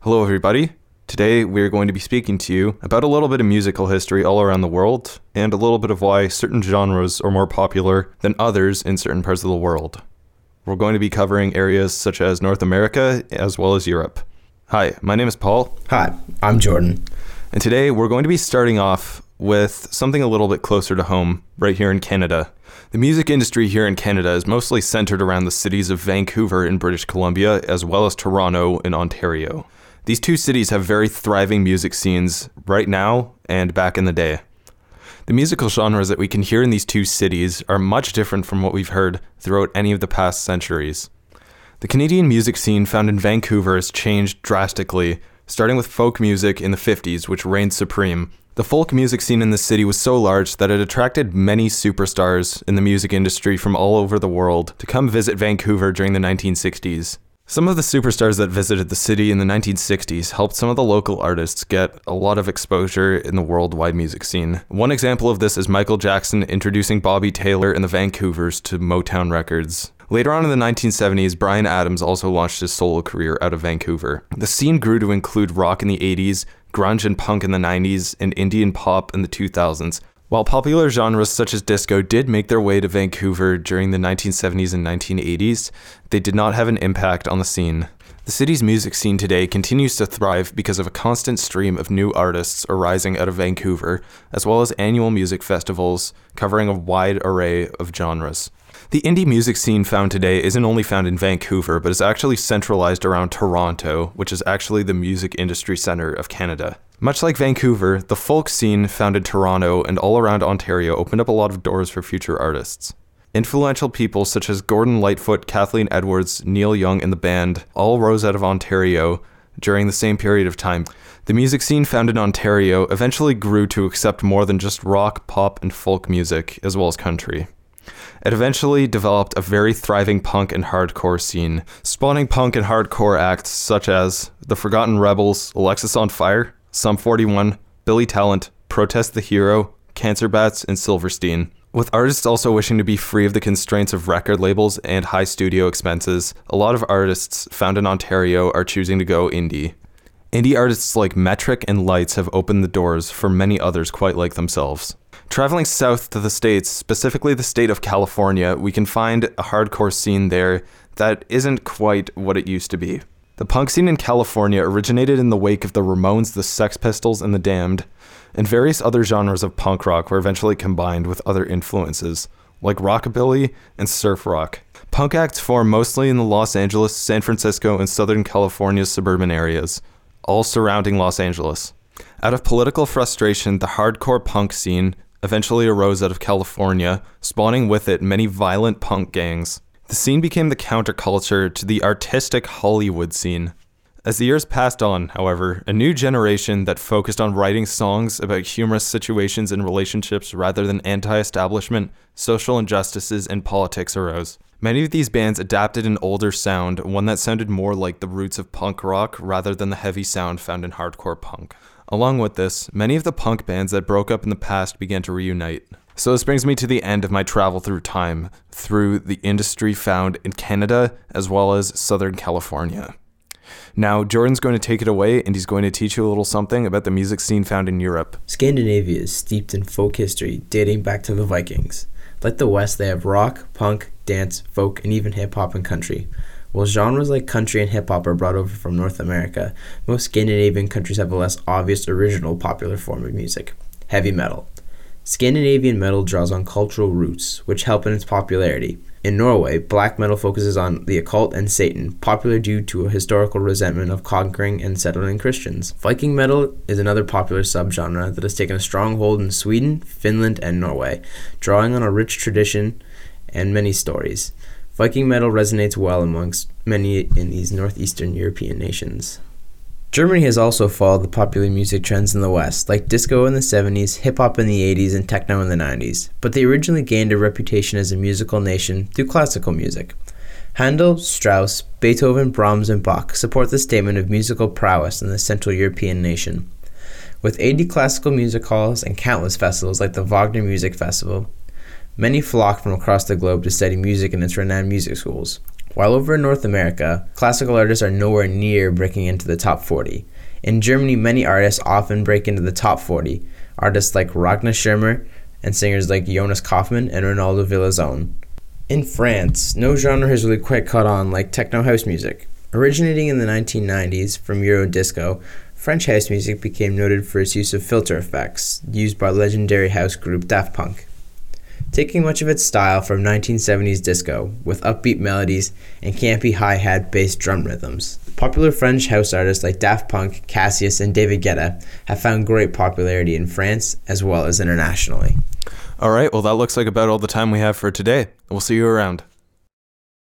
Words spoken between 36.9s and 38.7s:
cities are much different from